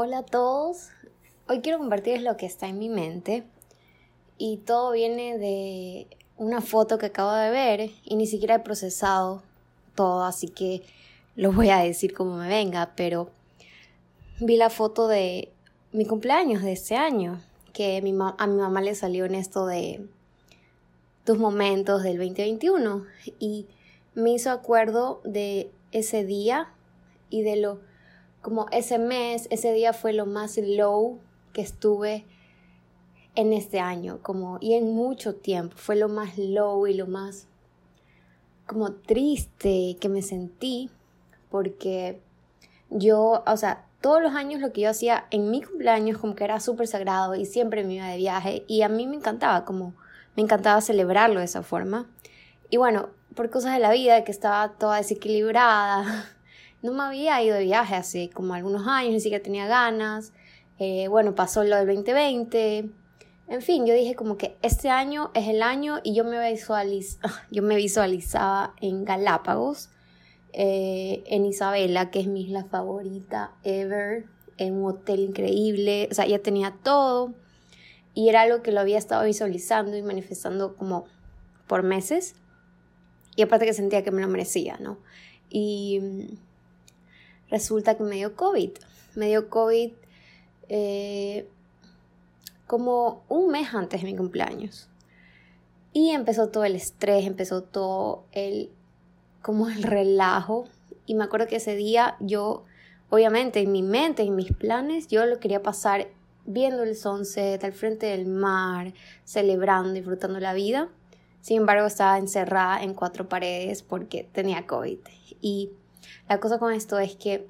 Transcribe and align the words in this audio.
Hola 0.00 0.18
a 0.18 0.22
todos. 0.22 0.90
Hoy 1.48 1.60
quiero 1.60 1.78
compartirles 1.78 2.22
lo 2.22 2.36
que 2.36 2.46
está 2.46 2.68
en 2.68 2.78
mi 2.78 2.88
mente. 2.88 3.42
Y 4.36 4.58
todo 4.58 4.92
viene 4.92 5.38
de 5.38 6.06
una 6.36 6.60
foto 6.60 6.98
que 6.98 7.06
acabo 7.06 7.32
de 7.32 7.50
ver 7.50 7.90
y 8.04 8.14
ni 8.14 8.28
siquiera 8.28 8.54
he 8.54 8.60
procesado 8.60 9.42
todo, 9.96 10.22
así 10.22 10.46
que 10.46 10.82
lo 11.34 11.50
voy 11.50 11.70
a 11.70 11.78
decir 11.78 12.14
como 12.14 12.36
me 12.36 12.46
venga, 12.46 12.92
pero 12.94 13.30
vi 14.38 14.56
la 14.56 14.70
foto 14.70 15.08
de 15.08 15.50
mi 15.90 16.06
cumpleaños 16.06 16.62
de 16.62 16.74
este 16.74 16.94
año, 16.94 17.40
que 17.72 17.96
a 17.96 18.00
mi 18.00 18.12
mamá 18.12 18.80
le 18.80 18.94
salió 18.94 19.24
en 19.24 19.34
esto 19.34 19.66
de 19.66 20.06
tus 21.24 21.38
momentos 21.38 22.04
del 22.04 22.18
2021 22.18 23.04
y 23.40 23.66
me 24.14 24.30
hizo 24.30 24.52
acuerdo 24.52 25.20
de 25.24 25.72
ese 25.90 26.24
día 26.24 26.68
y 27.30 27.42
de 27.42 27.56
lo 27.56 27.87
como 28.42 28.66
ese 28.70 28.98
mes, 28.98 29.46
ese 29.50 29.72
día 29.72 29.92
fue 29.92 30.12
lo 30.12 30.26
más 30.26 30.58
low 30.58 31.18
que 31.52 31.62
estuve 31.62 32.24
en 33.34 33.52
este 33.52 33.80
año, 33.80 34.18
como 34.22 34.58
y 34.60 34.74
en 34.74 34.94
mucho 34.94 35.34
tiempo, 35.34 35.76
fue 35.76 35.96
lo 35.96 36.08
más 36.08 36.36
low 36.38 36.86
y 36.86 36.94
lo 36.94 37.06
más 37.06 37.46
como 38.66 38.92
triste 38.92 39.96
que 40.00 40.08
me 40.08 40.22
sentí 40.22 40.90
porque 41.50 42.20
yo, 42.90 43.42
o 43.46 43.56
sea, 43.56 43.86
todos 44.00 44.22
los 44.22 44.34
años 44.34 44.60
lo 44.60 44.72
que 44.72 44.82
yo 44.82 44.90
hacía 44.90 45.26
en 45.30 45.50
mi 45.50 45.62
cumpleaños 45.62 46.18
como 46.18 46.34
que 46.34 46.44
era 46.44 46.60
súper 46.60 46.86
sagrado 46.86 47.34
y 47.34 47.46
siempre 47.46 47.82
me 47.84 47.94
iba 47.94 48.06
de 48.06 48.16
viaje 48.16 48.64
y 48.68 48.82
a 48.82 48.88
mí 48.88 49.06
me 49.06 49.16
encantaba 49.16 49.64
como 49.64 49.94
me 50.36 50.42
encantaba 50.42 50.80
celebrarlo 50.80 51.40
de 51.40 51.46
esa 51.46 51.64
forma. 51.64 52.06
Y 52.70 52.76
bueno, 52.76 53.08
por 53.34 53.50
cosas 53.50 53.74
de 53.74 53.80
la 53.80 53.90
vida 53.90 54.22
que 54.22 54.30
estaba 54.30 54.74
toda 54.74 54.98
desequilibrada, 54.98 56.26
no 56.82 56.92
me 56.92 57.02
había 57.02 57.42
ido 57.42 57.56
de 57.56 57.64
viaje 57.64 57.94
hace 57.94 58.30
como 58.30 58.54
algunos 58.54 58.86
años, 58.86 59.12
ni 59.12 59.20
siquiera 59.20 59.42
tenía 59.42 59.66
ganas. 59.66 60.32
Eh, 60.78 61.08
bueno, 61.08 61.34
pasó 61.34 61.64
lo 61.64 61.76
del 61.76 61.86
2020. 61.86 62.90
En 63.48 63.62
fin, 63.62 63.86
yo 63.86 63.94
dije 63.94 64.14
como 64.14 64.36
que 64.36 64.56
este 64.62 64.90
año 64.90 65.30
es 65.34 65.48
el 65.48 65.62
año 65.62 66.00
y 66.04 66.14
yo 66.14 66.24
me, 66.24 66.50
visualiz 66.50 67.18
yo 67.50 67.62
me 67.62 67.76
visualizaba 67.76 68.74
en 68.80 69.04
Galápagos, 69.04 69.88
eh, 70.52 71.24
en 71.26 71.46
Isabela, 71.46 72.10
que 72.10 72.20
es 72.20 72.26
mi 72.26 72.42
isla 72.42 72.64
favorita 72.64 73.52
ever, 73.64 74.26
en 74.58 74.74
un 74.74 74.90
hotel 74.90 75.20
increíble, 75.20 76.08
o 76.10 76.14
sea, 76.14 76.26
ya 76.26 76.40
tenía 76.40 76.76
todo 76.82 77.32
y 78.12 78.28
era 78.28 78.42
algo 78.42 78.62
que 78.62 78.72
lo 78.72 78.80
había 78.80 78.98
estado 78.98 79.24
visualizando 79.24 79.96
y 79.96 80.02
manifestando 80.02 80.76
como 80.76 81.06
por 81.66 81.82
meses 81.82 82.34
y 83.36 83.42
aparte 83.42 83.66
que 83.66 83.72
sentía 83.72 84.02
que 84.02 84.10
me 84.10 84.20
lo 84.20 84.28
merecía, 84.28 84.76
¿no? 84.80 84.98
Y 85.48 86.00
resulta 87.50 87.96
que 87.96 88.02
me 88.02 88.16
dio 88.16 88.34
COVID. 88.36 88.70
Me 89.14 89.26
dio 89.26 89.48
COVID 89.48 89.92
eh, 90.68 91.48
como 92.66 93.24
un 93.28 93.50
mes 93.50 93.74
antes 93.74 94.02
de 94.02 94.06
mi 94.06 94.16
cumpleaños. 94.16 94.88
Y 95.92 96.10
empezó 96.10 96.48
todo 96.48 96.64
el 96.64 96.76
estrés, 96.76 97.26
empezó 97.26 97.62
todo 97.62 98.24
el, 98.32 98.70
como 99.42 99.68
el 99.68 99.82
relajo. 99.82 100.68
Y 101.06 101.14
me 101.14 101.24
acuerdo 101.24 101.46
que 101.46 101.56
ese 101.56 101.74
día 101.74 102.16
yo, 102.20 102.64
obviamente 103.10 103.60
en 103.60 103.72
mi 103.72 103.82
mente, 103.82 104.22
en 104.22 104.36
mis 104.36 104.52
planes, 104.52 105.08
yo 105.08 105.24
lo 105.26 105.40
quería 105.40 105.62
pasar 105.62 106.08
viendo 106.44 106.82
el 106.82 106.96
sunset 106.96 107.62
al 107.64 107.72
frente 107.72 108.06
del 108.06 108.26
mar, 108.26 108.92
celebrando, 109.24 109.92
disfrutando 109.92 110.38
la 110.40 110.54
vida. 110.54 110.88
Sin 111.40 111.58
embargo, 111.58 111.86
estaba 111.86 112.18
encerrada 112.18 112.82
en 112.82 112.94
cuatro 112.94 113.28
paredes 113.28 113.82
porque 113.82 114.28
tenía 114.32 114.66
COVID. 114.66 114.98
Y 115.40 115.70
la 116.28 116.40
cosa 116.40 116.58
con 116.58 116.72
esto 116.72 116.98
es 116.98 117.16
que 117.16 117.46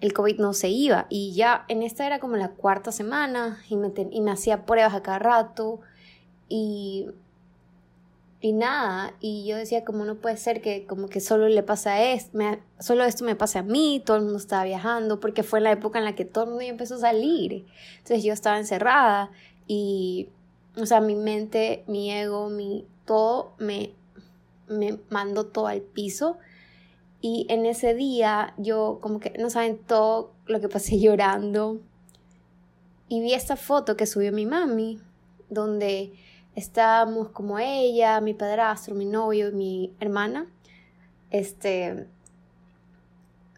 el 0.00 0.12
COVID 0.12 0.38
no 0.38 0.52
se 0.52 0.68
iba 0.68 1.06
y 1.08 1.32
ya 1.32 1.64
en 1.68 1.82
esta 1.82 2.06
era 2.06 2.20
como 2.20 2.36
la 2.36 2.50
cuarta 2.50 2.92
semana 2.92 3.60
y 3.68 3.76
me, 3.76 3.92
y 4.10 4.20
me 4.20 4.30
hacía 4.30 4.64
pruebas 4.64 4.94
a 4.94 5.02
cada 5.02 5.18
rato 5.18 5.80
y, 6.48 7.06
y 8.40 8.52
nada, 8.52 9.14
y 9.20 9.44
yo 9.46 9.56
decía 9.56 9.84
como 9.84 10.04
no 10.04 10.16
puede 10.16 10.36
ser 10.36 10.62
que 10.62 10.86
como 10.86 11.08
que 11.08 11.20
solo 11.20 11.48
le 11.48 11.62
pasa 11.64 12.02
esto, 12.02 12.38
solo 12.78 13.04
esto 13.04 13.24
me 13.24 13.34
pasa 13.34 13.60
a 13.60 13.62
mí, 13.62 14.00
todo 14.04 14.16
el 14.16 14.22
mundo 14.22 14.38
estaba 14.38 14.64
viajando, 14.64 15.18
porque 15.18 15.42
fue 15.42 15.60
la 15.60 15.72
época 15.72 15.98
en 15.98 16.04
la 16.04 16.14
que 16.14 16.24
todo 16.24 16.44
el 16.44 16.50
mundo 16.50 16.64
empezó 16.64 16.94
a 16.94 16.98
salir, 16.98 17.66
entonces 17.98 18.22
yo 18.22 18.32
estaba 18.32 18.58
encerrada 18.58 19.32
y, 19.66 20.28
o 20.76 20.86
sea, 20.86 21.00
mi 21.00 21.16
mente, 21.16 21.82
mi 21.88 22.12
ego, 22.12 22.48
mi 22.48 22.86
todo 23.04 23.54
me, 23.58 23.94
me 24.68 24.98
mandó 25.10 25.46
todo 25.46 25.66
al 25.66 25.80
piso 25.80 26.38
y 27.20 27.46
en 27.48 27.66
ese 27.66 27.94
día 27.94 28.54
yo 28.58 28.98
como 29.00 29.18
que 29.18 29.30
no 29.38 29.50
saben 29.50 29.78
todo 29.78 30.32
lo 30.46 30.60
que 30.60 30.68
pasé 30.68 30.98
llorando. 31.00 31.80
Y 33.08 33.20
vi 33.20 33.32
esta 33.32 33.56
foto 33.56 33.96
que 33.96 34.06
subió 34.06 34.32
mi 34.32 34.44
mami, 34.44 35.00
donde 35.48 36.12
estábamos 36.54 37.30
como 37.30 37.58
ella, 37.58 38.20
mi 38.20 38.34
padrastro, 38.34 38.94
mi 38.94 39.06
novio 39.06 39.50
mi 39.52 39.94
hermana. 39.98 40.46
Este, 41.30 42.06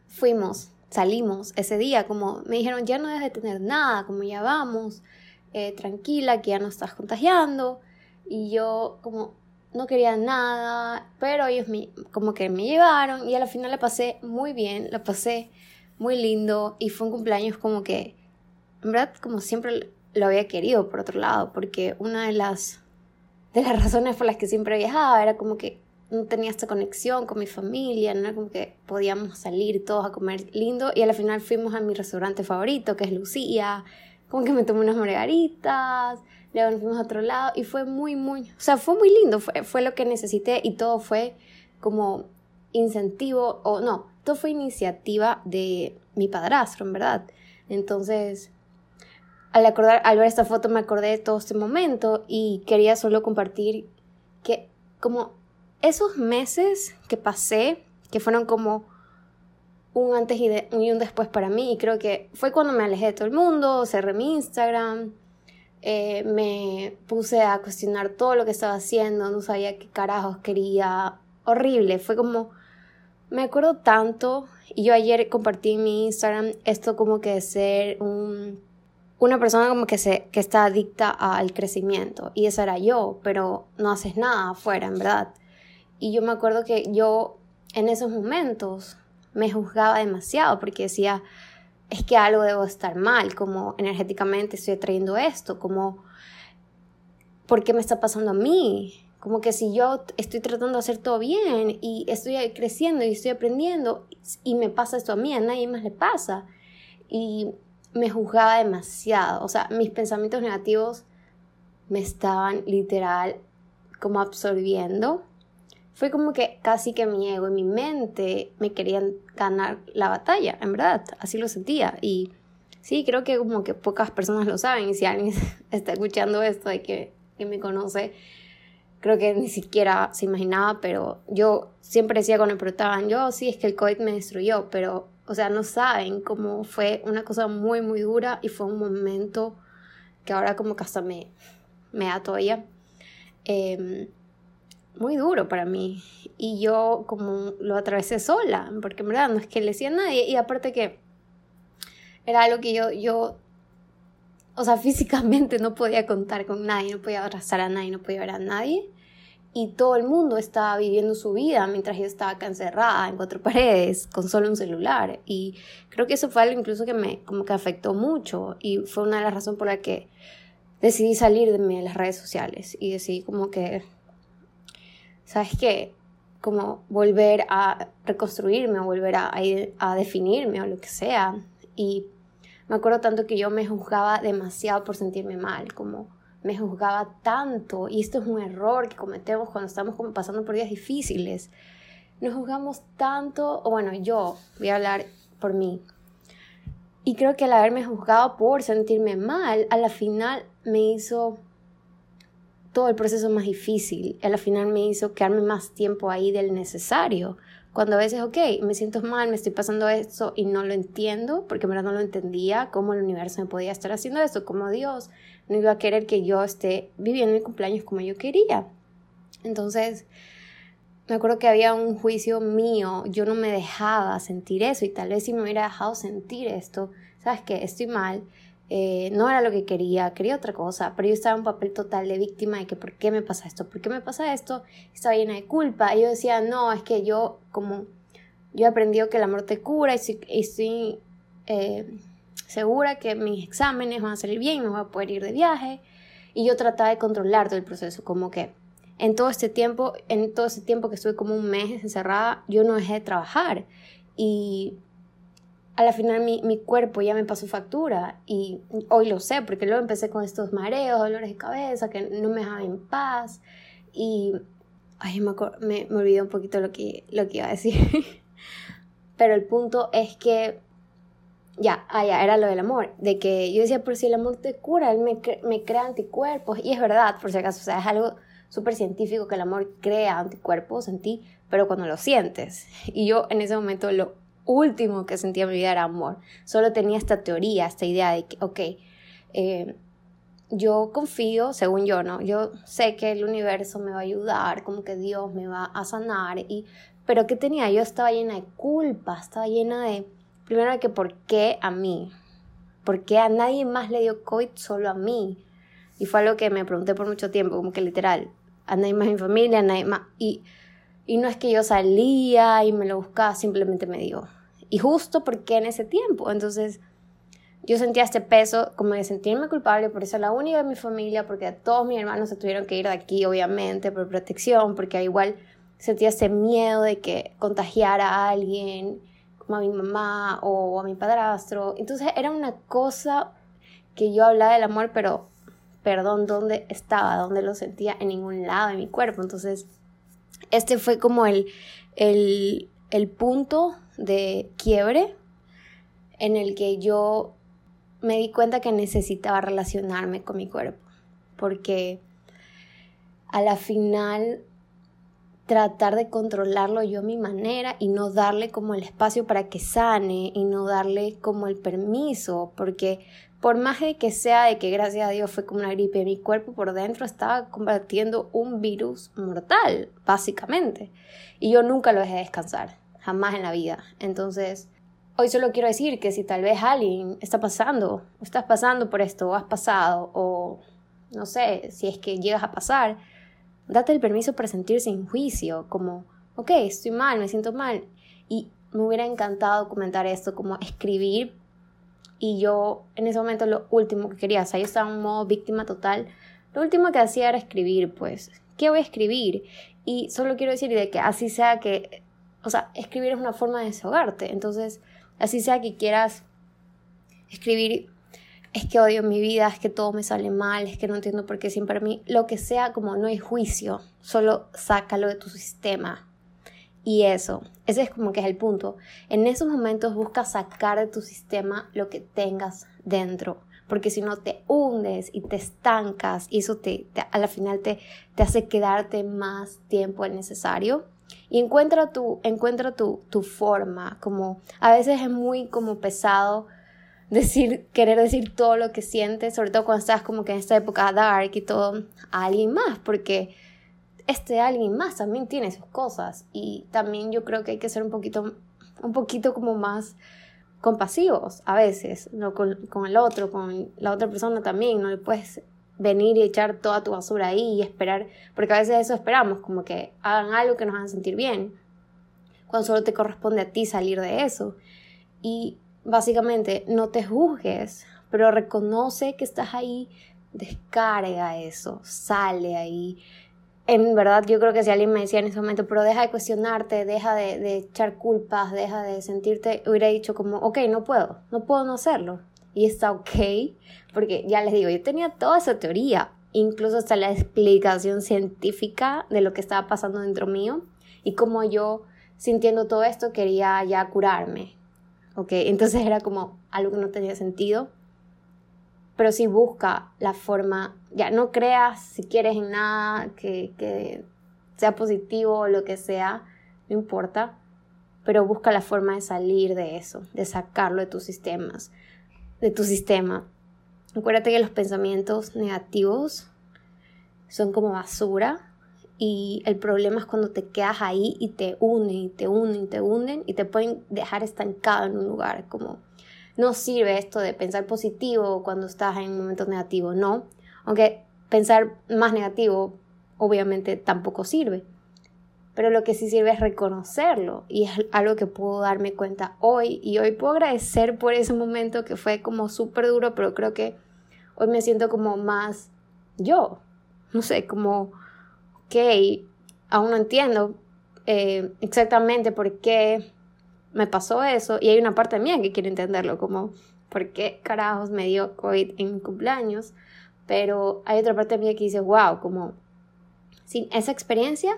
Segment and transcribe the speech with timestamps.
[0.07, 4.43] fuimos, salimos ese día, como me dijeron, ya no debes de tener nada, como ya
[4.43, 5.03] vamos,
[5.53, 7.81] eh, tranquila, que ya no estás contagiando.
[8.29, 9.35] Y yo como,
[9.73, 13.79] no quería nada, pero ellos me, como que me llevaron y a la final la
[13.79, 15.51] pasé muy bien, la pasé
[15.99, 18.17] muy lindo y fue un cumpleaños como que,
[18.83, 22.81] en verdad, como siempre lo había querido por otro lado, porque una de las,
[23.55, 25.79] de las razones por las que siempre viajaba era como que
[26.11, 30.11] no tenía esta conexión con mi familia, no era como que podíamos salir todos a
[30.11, 33.85] comer lindo y a la final fuimos a mi restaurante favorito, que es Lucía,
[34.29, 36.19] como que me tomé unas margaritas,
[36.53, 39.63] luego nos a otro lado y fue muy, muy, o sea, fue muy lindo, fue,
[39.63, 41.35] fue lo que necesité y todo fue
[41.81, 42.25] como
[42.73, 47.25] incentivo, o no, todo fue iniciativa de mi padrastro, en verdad.
[47.69, 48.51] Entonces,
[49.53, 53.23] al acordar, al ver esta foto me acordé de todo este momento y quería solo
[53.23, 53.89] compartir
[54.43, 54.69] que
[55.01, 55.33] como
[55.83, 58.85] esos meses que pasé, que fueron como
[59.93, 63.07] un antes y, y un después para mí, y creo que fue cuando me alejé
[63.07, 65.13] de todo el mundo, cerré mi Instagram,
[65.83, 71.15] eh, me puse a cuestionar todo lo que estaba haciendo, no sabía qué carajos quería,
[71.45, 72.51] horrible, fue como,
[73.31, 78.03] me acuerdo tanto, y yo ayer compartí en mi Instagram esto como que de ser
[78.03, 78.61] un,
[79.19, 83.67] una persona como que, se, que está adicta al crecimiento, y esa era yo, pero
[83.79, 85.29] no haces nada afuera, en verdad.
[85.99, 87.39] Y yo me acuerdo que yo
[87.75, 88.97] en esos momentos
[89.33, 91.23] me juzgaba demasiado porque decía,
[91.91, 96.05] es que algo debo estar mal, como energéticamente estoy trayendo esto, como,
[97.47, 98.95] ¿por qué me está pasando a mí?
[99.19, 103.33] Como que si yo estoy tratando de hacer todo bien y estoy creciendo y estoy
[103.33, 104.07] aprendiendo
[104.45, 106.47] y me pasa esto a mí, a nadie más le pasa.
[107.09, 107.51] Y
[107.93, 111.05] me juzgaba demasiado, o sea, mis pensamientos negativos
[111.89, 113.37] me estaban literal
[113.99, 115.25] como absorbiendo
[116.01, 120.57] fue como que casi que mi ego y mi mente me querían ganar la batalla,
[120.63, 121.99] en verdad, así lo sentía.
[122.01, 122.33] Y
[122.81, 125.35] sí, creo que como que pocas personas lo saben, y si alguien
[125.71, 128.15] está escuchando esto de que, que me conoce,
[129.01, 133.51] creo que ni siquiera se imaginaba, pero yo siempre decía cuando me preguntaban, yo sí,
[133.51, 137.47] es que el COVID me destruyó, pero, o sea, no saben cómo fue una cosa
[137.47, 139.55] muy, muy dura y fue un momento
[140.25, 141.27] que ahora como que hasta me,
[141.93, 142.65] me da todavía.
[143.45, 144.09] Em,
[144.97, 146.03] muy duro para mí.
[146.37, 149.93] Y yo como lo atravesé sola, porque en verdad no es que le decía a
[149.93, 150.27] nadie.
[150.27, 150.99] Y aparte que
[152.27, 153.37] era algo que yo, yo,
[154.55, 158.21] o sea, físicamente no podía contar con nadie, no podía abrazar a nadie, no podía
[158.21, 158.89] ver a nadie.
[159.53, 163.41] Y todo el mundo estaba viviendo su vida mientras yo estaba acá encerrada en cuatro
[163.43, 165.21] paredes, con solo un celular.
[165.27, 165.57] Y
[165.89, 168.57] creo que eso fue algo incluso que me como que afectó mucho.
[168.61, 170.09] Y fue una de las razones por las que
[170.81, 172.77] decidí salir de las redes sociales.
[172.81, 173.83] Y decidí como que
[175.31, 175.95] ¿sabes qué?
[176.41, 179.31] Como volver a reconstruirme o volver a,
[179.79, 181.37] a, definirme o lo que sea.
[181.77, 182.07] Y
[182.67, 186.09] me acuerdo tanto que yo me juzgaba demasiado por sentirme mal, como
[186.43, 187.89] me juzgaba tanto.
[187.89, 191.51] Y esto es un error que cometemos cuando estamos como pasando por días difíciles.
[192.21, 195.05] Nos juzgamos tanto, o bueno, yo voy a hablar
[195.39, 195.81] por mí.
[197.05, 201.39] Y creo que al haberme juzgado por sentirme mal, a la final me hizo
[202.73, 204.19] todo el proceso más difícil.
[204.23, 207.37] Él al final me hizo quedarme más tiempo ahí del necesario.
[207.73, 211.45] Cuando a veces, ok, me siento mal, me estoy pasando esto y no lo entiendo,
[211.49, 214.71] porque en verdad no lo entendía, cómo el universo me podía estar haciendo esto, cómo
[214.71, 215.11] Dios
[215.49, 218.67] no iba a querer que yo esté viviendo mi cumpleaños como yo quería.
[219.45, 220.05] Entonces,
[221.09, 225.09] me acuerdo que había un juicio mío, yo no me dejaba sentir eso y tal
[225.09, 226.91] vez si me hubiera dejado sentir esto,
[227.23, 228.23] sabes que estoy mal,
[228.73, 231.73] eh, no era lo que quería, quería otra cosa, pero yo estaba en un papel
[231.73, 233.69] total de víctima de que ¿por qué me pasa esto?
[233.69, 234.63] ¿Por qué me pasa esto?
[234.95, 237.87] Estaba llena de culpa y yo decía, no, es que yo como,
[238.53, 241.01] yo he aprendido que el amor te cura y estoy,
[241.49, 241.99] eh,
[242.47, 245.81] segura que mis exámenes van a salir bien, me voy a poder ir de viaje
[246.33, 248.53] y yo trataba de controlar todo el proceso, como que
[248.99, 252.63] en todo este tiempo, en todo ese tiempo que estuve como un mes encerrada, yo
[252.63, 253.65] no dejé de trabajar
[254.15, 254.75] y
[255.81, 258.61] a la final mi, mi, cuerpo ya me pasó factura y
[258.91, 262.41] hoy lo sé porque luego empecé con estos mareos, dolores de cabeza que no me
[262.41, 263.41] dejaban en paz
[263.91, 264.35] y
[264.99, 267.75] ay, me, me, olvidé un poquito lo que, lo que iba a decir.
[269.17, 270.61] Pero el punto es que
[271.57, 274.37] ya, ah, ya, era lo del amor, de que yo decía, por si el amor
[274.37, 277.79] te cura, él me, me crea anticuerpos y es verdad, por si acaso, o sea,
[277.79, 278.17] es algo
[278.51, 282.67] súper científico que el amor crea anticuerpos en ti, pero cuando lo sientes.
[282.87, 284.21] Y yo en ese momento lo
[284.53, 286.19] último que sentía en mi vida era amor.
[286.45, 288.61] Solo tenía esta teoría, esta idea de que, ok,
[289.33, 289.77] eh,
[290.51, 292.21] yo confío, según yo, ¿no?
[292.21, 295.85] Yo sé que el universo me va a ayudar, como que Dios me va a
[295.85, 296.67] sanar, y,
[297.07, 297.71] pero ¿qué tenía?
[297.71, 300.07] Yo estaba llena de culpa, estaba llena de,
[300.45, 302.11] primero que por qué a mí,
[302.85, 305.45] por qué a nadie más le dio COVID, solo a mí.
[305.99, 308.31] Y fue algo que me pregunté por mucho tiempo, como que literal,
[308.67, 310.43] a nadie más en mi familia, a nadie más, y,
[311.07, 314.27] y no es que yo salía y me lo buscaba, simplemente me dio,
[314.71, 316.31] y justo porque en ese tiempo.
[316.31, 316.81] Entonces
[317.63, 321.27] yo sentía este peso como de sentirme culpable por ser la única de mi familia,
[321.27, 325.37] porque todos mis hermanos se tuvieron que ir de aquí, obviamente, por protección, porque igual
[325.79, 329.01] sentía ese miedo de que contagiara a alguien,
[329.39, 331.75] como a mi mamá o a mi padrastro.
[331.77, 333.33] Entonces era una cosa
[333.95, 335.29] que yo hablaba del amor, pero
[335.83, 337.17] perdón, ¿dónde estaba?
[337.17, 337.97] ¿Dónde lo sentía?
[337.99, 339.23] En ningún lado de mi cuerpo.
[339.23, 339.67] Entonces,
[340.51, 341.47] este fue como el,
[341.97, 345.15] el, el punto de quiebre
[346.19, 347.33] en el que yo
[348.03, 350.79] me di cuenta que necesitaba relacionarme con mi cuerpo,
[351.37, 352.01] porque
[353.29, 354.41] a la final
[355.47, 359.59] tratar de controlarlo yo a mi manera y no darle como el espacio para que
[359.59, 363.01] sane y no darle como el permiso, porque
[363.41, 366.19] por más de que sea de que gracias a Dios fue como una gripe, mi
[366.19, 370.91] cuerpo por dentro estaba combatiendo un virus mortal, básicamente,
[371.39, 373.83] y yo nunca lo dejé descansar jamás en la vida.
[373.99, 374.69] Entonces,
[375.17, 379.01] hoy solo quiero decir que si tal vez alguien está pasando, o estás pasando por
[379.01, 380.61] esto, o has pasado, o
[381.13, 382.99] no sé, si es que llegas a pasar,
[383.69, 386.05] date el permiso para sentir sin juicio, como,
[386.37, 387.85] ok, estoy mal, me siento mal.
[388.29, 391.35] Y me hubiera encantado comentar esto, como escribir.
[392.19, 395.27] Y yo en ese momento lo último que quería, o sea, yo estaba en modo
[395.27, 396.07] víctima total.
[396.55, 399.45] Lo último que hacía era escribir, pues, ¿qué voy a escribir?
[399.85, 402.03] Y solo quiero decir de que así sea que
[402.43, 404.33] o sea, escribir es una forma de desahogarte.
[404.33, 404.81] Entonces,
[405.19, 406.23] así sea que quieras
[407.31, 407.89] escribir,
[408.53, 411.27] es que odio mi vida, es que todo me sale mal, es que no entiendo
[411.27, 415.15] por qué siempre a mí, lo que sea, como no hay juicio, solo sácalo de
[415.15, 416.09] tu sistema.
[416.83, 418.77] Y eso, ese es como que es el punto.
[419.09, 423.43] En esos momentos busca sacar de tu sistema lo que tengas dentro.
[423.69, 427.79] porque si no te hundes y te estancas y eso te, a la final te,
[428.17, 430.87] te hace quedarte más tiempo el necesario.
[431.31, 436.49] Y encuentra tu, encuentra tu, tu forma, como a veces es muy como pesado
[437.11, 440.57] decir, querer decir todo lo que sientes, sobre todo cuando estás como que en esta
[440.57, 443.35] época dark y todo, a alguien más, porque
[444.07, 447.83] este alguien más también tiene sus cosas y también yo creo que hay que ser
[447.83, 448.35] un poquito,
[448.83, 449.97] un poquito como más
[450.61, 452.35] compasivos a veces, ¿no?
[452.35, 455.43] con, con el otro, con la otra persona también, no le puedes
[455.81, 458.07] venir y echar toda tu basura ahí y esperar,
[458.37, 461.55] porque a veces eso esperamos, como que hagan algo que nos hagan sentir bien,
[462.47, 464.57] cuando solo te corresponde a ti salir de eso.
[465.23, 469.89] Y básicamente no te juzgues, pero reconoce que estás ahí,
[470.33, 472.99] descarga eso, sale ahí.
[473.67, 476.11] En verdad, yo creo que si alguien me decía en ese momento, pero deja de
[476.11, 481.45] cuestionarte, deja de, echar culpas, deja de sentirte, hubiera dicho como, ok, no puedo, no
[481.45, 482.21] puedo no hacerlo.
[482.55, 483.11] Y está ok,
[483.95, 489.21] porque ya les digo, yo tenía toda esa teoría, incluso hasta la explicación científica de
[489.21, 490.63] lo que estaba pasando dentro mío
[491.03, 491.83] y como yo,
[492.17, 494.55] sintiendo todo esto, quería ya curarme,
[495.17, 495.33] ¿ok?
[495.33, 497.69] Entonces era como algo que no tenía sentido,
[498.97, 504.05] pero sí busca la forma, ya no creas si quieres en nada que, que
[504.57, 506.25] sea positivo o lo que sea,
[506.69, 507.39] no importa,
[508.05, 511.73] pero busca la forma de salir de eso, de sacarlo de tus sistemas,
[512.41, 513.27] de tu sistema.
[513.95, 516.29] Acuérdate que los pensamientos negativos
[517.29, 518.55] son como basura
[518.99, 522.67] y el problema es cuando te quedas ahí y te unen y te unen y
[522.67, 525.47] te unen y te pueden dejar estancado en un lugar.
[525.49, 525.79] Como
[526.37, 530.25] no sirve esto de pensar positivo cuando estás en momentos negativos, no.
[530.65, 532.75] Aunque pensar más negativo
[533.19, 534.65] obviamente tampoco sirve.
[535.61, 539.79] Pero lo que sí sirve es reconocerlo y es algo que puedo darme cuenta hoy
[539.83, 543.77] y hoy puedo agradecer por ese momento que fue como súper duro, pero creo que
[544.37, 545.71] hoy me siento como más
[546.17, 546.61] yo,
[547.13, 547.93] no sé, como
[548.65, 548.75] ok,
[549.69, 550.55] aún no entiendo
[551.05, 553.13] eh, exactamente por qué
[553.75, 556.55] me pasó eso y hay una parte mía que quiere entenderlo, como
[556.89, 559.75] por qué carajos me dio COVID en mi cumpleaños,
[560.27, 562.55] pero hay otra parte mía que dice, wow, como
[563.45, 564.57] sin esa experiencia,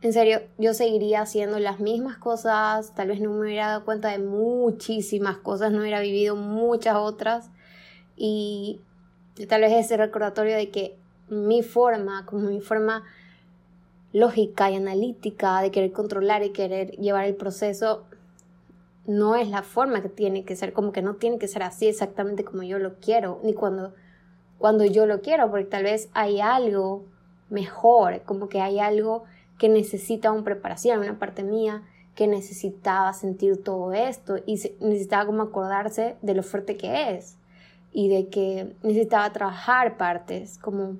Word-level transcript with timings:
en 0.00 0.12
serio, 0.12 0.42
yo 0.58 0.74
seguiría 0.74 1.22
haciendo 1.22 1.58
las 1.58 1.80
mismas 1.80 2.18
cosas, 2.18 2.94
tal 2.94 3.08
vez 3.08 3.20
no 3.20 3.30
me 3.30 3.40
hubiera 3.40 3.68
dado 3.68 3.84
cuenta 3.84 4.10
de 4.10 4.18
muchísimas 4.18 5.38
cosas, 5.38 5.72
no 5.72 5.80
hubiera 5.80 6.00
vivido 6.00 6.36
muchas 6.36 6.96
otras. 6.96 7.50
Y 8.16 8.80
tal 9.48 9.62
vez 9.62 9.72
ese 9.72 9.96
recordatorio 9.96 10.56
de 10.56 10.70
que 10.70 10.96
mi 11.28 11.62
forma, 11.62 12.26
como 12.26 12.42
mi 12.42 12.60
forma 12.60 13.04
lógica 14.12 14.70
y 14.70 14.76
analítica 14.76 15.60
de 15.62 15.70
querer 15.70 15.92
controlar 15.92 16.42
y 16.42 16.50
querer 16.50 16.92
llevar 16.92 17.24
el 17.24 17.34
proceso 17.34 18.04
no 19.06 19.36
es 19.36 19.48
la 19.48 19.62
forma 19.62 20.02
que 20.02 20.08
tiene 20.08 20.44
que 20.44 20.54
ser, 20.54 20.72
como 20.72 20.92
que 20.92 21.02
no 21.02 21.14
tiene 21.14 21.38
que 21.38 21.48
ser 21.48 21.62
así 21.62 21.88
exactamente 21.88 22.44
como 22.44 22.62
yo 22.62 22.78
lo 22.78 22.96
quiero, 23.00 23.40
ni 23.42 23.54
cuando, 23.54 23.94
cuando 24.58 24.84
yo 24.84 25.06
lo 25.06 25.22
quiero, 25.22 25.50
porque 25.50 25.64
tal 25.64 25.84
vez 25.84 26.08
hay 26.12 26.40
algo 26.40 27.04
mejor, 27.48 28.22
como 28.24 28.48
que 28.48 28.60
hay 28.60 28.78
algo 28.78 29.24
que 29.58 29.68
necesita 29.68 30.32
una 30.32 30.44
preparación, 30.44 31.00
una 31.00 31.18
parte 31.18 31.42
mía 31.42 31.82
que 32.14 32.26
necesitaba 32.26 33.12
sentir 33.12 33.62
todo 33.62 33.92
esto 33.92 34.38
y 34.44 34.54
necesitaba 34.80 35.26
como 35.26 35.42
acordarse 35.42 36.16
de 36.22 36.34
lo 36.34 36.42
fuerte 36.42 36.76
que 36.76 37.16
es 37.16 37.36
y 37.92 38.08
de 38.08 38.28
que 38.28 38.74
necesitaba 38.82 39.32
trabajar 39.32 39.96
partes, 39.96 40.58
como 40.58 40.96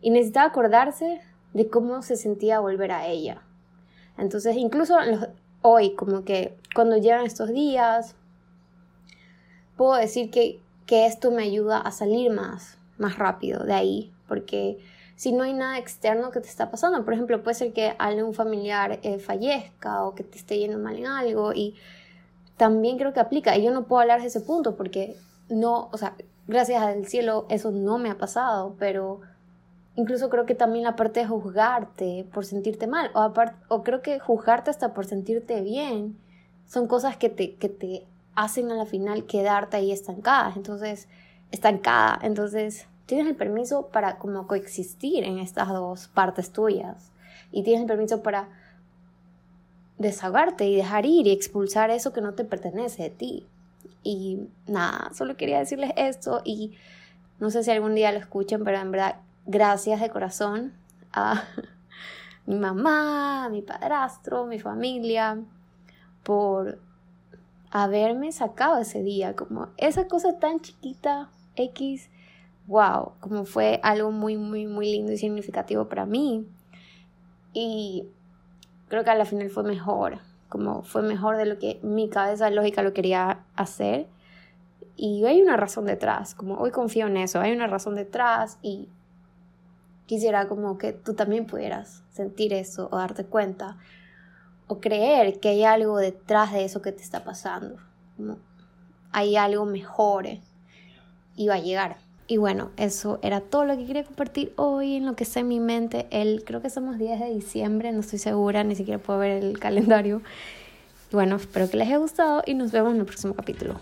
y 0.00 0.10
necesitaba 0.10 0.48
acordarse 0.48 1.20
de 1.54 1.68
cómo 1.68 2.02
se 2.02 2.16
sentía 2.16 2.60
volver 2.60 2.92
a 2.92 3.06
ella. 3.06 3.42
Entonces, 4.18 4.56
incluso 4.56 4.96
hoy, 5.62 5.94
como 5.94 6.24
que 6.24 6.56
cuando 6.74 6.98
llegan 6.98 7.24
estos 7.24 7.48
días, 7.48 8.14
puedo 9.76 9.94
decir 9.94 10.30
que, 10.30 10.60
que 10.86 11.06
esto 11.06 11.30
me 11.30 11.42
ayuda 11.42 11.78
a 11.78 11.90
salir 11.90 12.30
más, 12.30 12.76
más 12.98 13.18
rápido 13.18 13.64
de 13.64 13.72
ahí, 13.72 14.12
porque 14.28 14.78
si 15.16 15.32
no 15.32 15.44
hay 15.44 15.52
nada 15.52 15.78
externo 15.78 16.30
que 16.30 16.40
te 16.40 16.48
está 16.48 16.70
pasando, 16.70 17.04
por 17.04 17.14
ejemplo, 17.14 17.42
puede 17.42 17.54
ser 17.54 17.72
que 17.72 17.94
algún 17.98 18.34
familiar 18.34 18.98
eh, 19.02 19.18
fallezca 19.18 20.04
o 20.04 20.14
que 20.14 20.24
te 20.24 20.38
esté 20.38 20.58
yendo 20.58 20.78
mal 20.78 20.96
en 20.96 21.06
algo 21.06 21.52
y 21.52 21.74
también 22.56 22.98
creo 22.98 23.12
que 23.12 23.20
aplica. 23.20 23.56
Y 23.56 23.64
yo 23.64 23.70
no 23.70 23.84
puedo 23.84 24.02
hablar 24.02 24.20
de 24.20 24.28
ese 24.28 24.40
punto 24.40 24.76
porque 24.76 25.16
no, 25.48 25.88
o 25.92 25.98
sea, 25.98 26.14
gracias 26.46 26.82
al 26.82 27.06
cielo 27.06 27.46
eso 27.48 27.70
no 27.70 27.98
me 27.98 28.10
ha 28.10 28.18
pasado, 28.18 28.74
pero 28.78 29.20
incluso 29.96 30.28
creo 30.30 30.46
que 30.46 30.54
también 30.54 30.84
la 30.84 30.96
parte 30.96 31.20
de 31.20 31.26
juzgarte 31.26 32.26
por 32.32 32.44
sentirte 32.44 32.86
mal, 32.86 33.10
o, 33.14 33.32
o 33.68 33.82
creo 33.84 34.02
que 34.02 34.18
juzgarte 34.18 34.70
hasta 34.70 34.94
por 34.94 35.06
sentirte 35.06 35.60
bien, 35.60 36.18
son 36.66 36.88
cosas 36.88 37.16
que 37.16 37.28
te, 37.28 37.54
que 37.54 37.68
te 37.68 38.06
hacen 38.34 38.70
a 38.70 38.74
la 38.74 38.86
final 38.86 39.26
quedarte 39.26 39.76
ahí 39.76 39.92
estancada. 39.92 40.52
Entonces, 40.56 41.08
estancada. 41.50 42.18
Entonces, 42.22 42.86
tienes 43.06 43.26
el 43.26 43.36
permiso 43.36 43.88
para 43.88 44.18
como 44.18 44.46
coexistir 44.46 45.24
en 45.24 45.38
estas 45.38 45.68
dos 45.68 46.08
partes 46.08 46.50
tuyas. 46.52 47.10
Y 47.52 47.62
tienes 47.62 47.82
el 47.82 47.86
permiso 47.86 48.22
para 48.22 48.48
desahogarte 49.98 50.66
y 50.66 50.76
dejar 50.76 51.06
ir 51.06 51.26
y 51.26 51.32
expulsar 51.32 51.90
eso 51.90 52.12
que 52.12 52.20
no 52.20 52.34
te 52.34 52.44
pertenece 52.44 53.04
de 53.04 53.10
ti. 53.10 53.46
Y 54.02 54.48
nada, 54.66 55.10
solo 55.14 55.36
quería 55.36 55.58
decirles 55.58 55.92
esto 55.96 56.42
y 56.44 56.72
no 57.38 57.50
sé 57.50 57.62
si 57.62 57.70
algún 57.70 57.94
día 57.94 58.12
lo 58.12 58.18
escuchen, 58.18 58.64
pero 58.64 58.78
en 58.78 58.90
verdad 58.90 59.16
gracias 59.46 60.00
de 60.00 60.10
corazón 60.10 60.72
a 61.12 61.44
mi 62.46 62.56
mamá, 62.56 63.44
a 63.44 63.48
mi 63.48 63.62
padrastro, 63.62 64.46
mi 64.46 64.58
familia, 64.58 65.38
por 66.22 66.78
haberme 67.70 68.32
sacado 68.32 68.78
ese 68.78 69.02
día, 69.02 69.34
como 69.34 69.68
esa 69.76 70.06
cosa 70.06 70.38
tan 70.38 70.60
chiquita, 70.60 71.28
X, 71.56 72.08
wow, 72.66 73.12
como 73.20 73.44
fue 73.44 73.80
algo 73.82 74.10
muy, 74.10 74.36
muy, 74.36 74.66
muy 74.66 74.90
lindo 74.90 75.12
y 75.12 75.18
significativo 75.18 75.88
para 75.88 76.06
mí. 76.06 76.46
Y 77.52 78.08
creo 78.88 79.04
que 79.04 79.10
a 79.10 79.14
la 79.14 79.24
final 79.24 79.50
fue 79.50 79.62
mejor, 79.62 80.18
como 80.48 80.82
fue 80.82 81.02
mejor 81.02 81.36
de 81.36 81.46
lo 81.46 81.58
que 81.58 81.78
mi 81.82 82.08
cabeza 82.08 82.50
lógica 82.50 82.82
lo 82.82 82.92
quería 82.92 83.44
hacer. 83.56 84.08
Y 84.96 85.24
hay 85.24 85.42
una 85.42 85.56
razón 85.56 85.86
detrás, 85.86 86.34
como 86.34 86.56
hoy 86.56 86.70
confío 86.70 87.06
en 87.06 87.16
eso, 87.16 87.40
hay 87.40 87.52
una 87.52 87.66
razón 87.66 87.96
detrás 87.96 88.58
y 88.62 88.88
quisiera 90.06 90.46
como 90.48 90.78
que 90.78 90.92
tú 90.92 91.14
también 91.14 91.46
pudieras 91.46 92.04
sentir 92.12 92.52
eso 92.52 92.88
o 92.92 92.98
darte 92.98 93.24
cuenta 93.24 93.78
o 94.66 94.80
creer 94.80 95.40
que 95.40 95.48
hay 95.50 95.64
algo 95.64 95.98
detrás 95.98 96.52
de 96.52 96.64
eso 96.64 96.80
que 96.80 96.92
te 96.92 97.02
está 97.02 97.24
pasando. 97.24 97.76
hay 99.12 99.36
algo 99.36 99.64
mejor 99.64 100.26
y 101.36 101.48
va 101.48 101.54
a 101.54 101.60
llegar. 101.60 102.03
Y 102.26 102.38
bueno, 102.38 102.70
eso 102.78 103.18
era 103.22 103.40
todo 103.40 103.66
lo 103.66 103.76
que 103.76 103.84
quería 103.84 104.04
compartir 104.04 104.52
hoy 104.56 104.96
en 104.96 105.04
lo 105.04 105.14
que 105.14 105.24
está 105.24 105.40
en 105.40 105.48
mi 105.48 105.60
mente. 105.60 106.06
El, 106.10 106.42
creo 106.44 106.62
que 106.62 106.70
somos 106.70 106.98
10 106.98 107.20
de 107.20 107.30
diciembre, 107.30 107.92
no 107.92 108.00
estoy 108.00 108.18
segura, 108.18 108.64
ni 108.64 108.74
siquiera 108.74 108.98
puedo 108.98 109.18
ver 109.18 109.44
el 109.44 109.58
calendario. 109.60 110.22
Y 111.12 111.16
bueno, 111.16 111.36
espero 111.36 111.68
que 111.68 111.76
les 111.76 111.88
haya 111.88 111.98
gustado 111.98 112.42
y 112.46 112.54
nos 112.54 112.72
vemos 112.72 112.94
en 112.94 113.00
el 113.00 113.06
próximo 113.06 113.34
capítulo. 113.34 113.74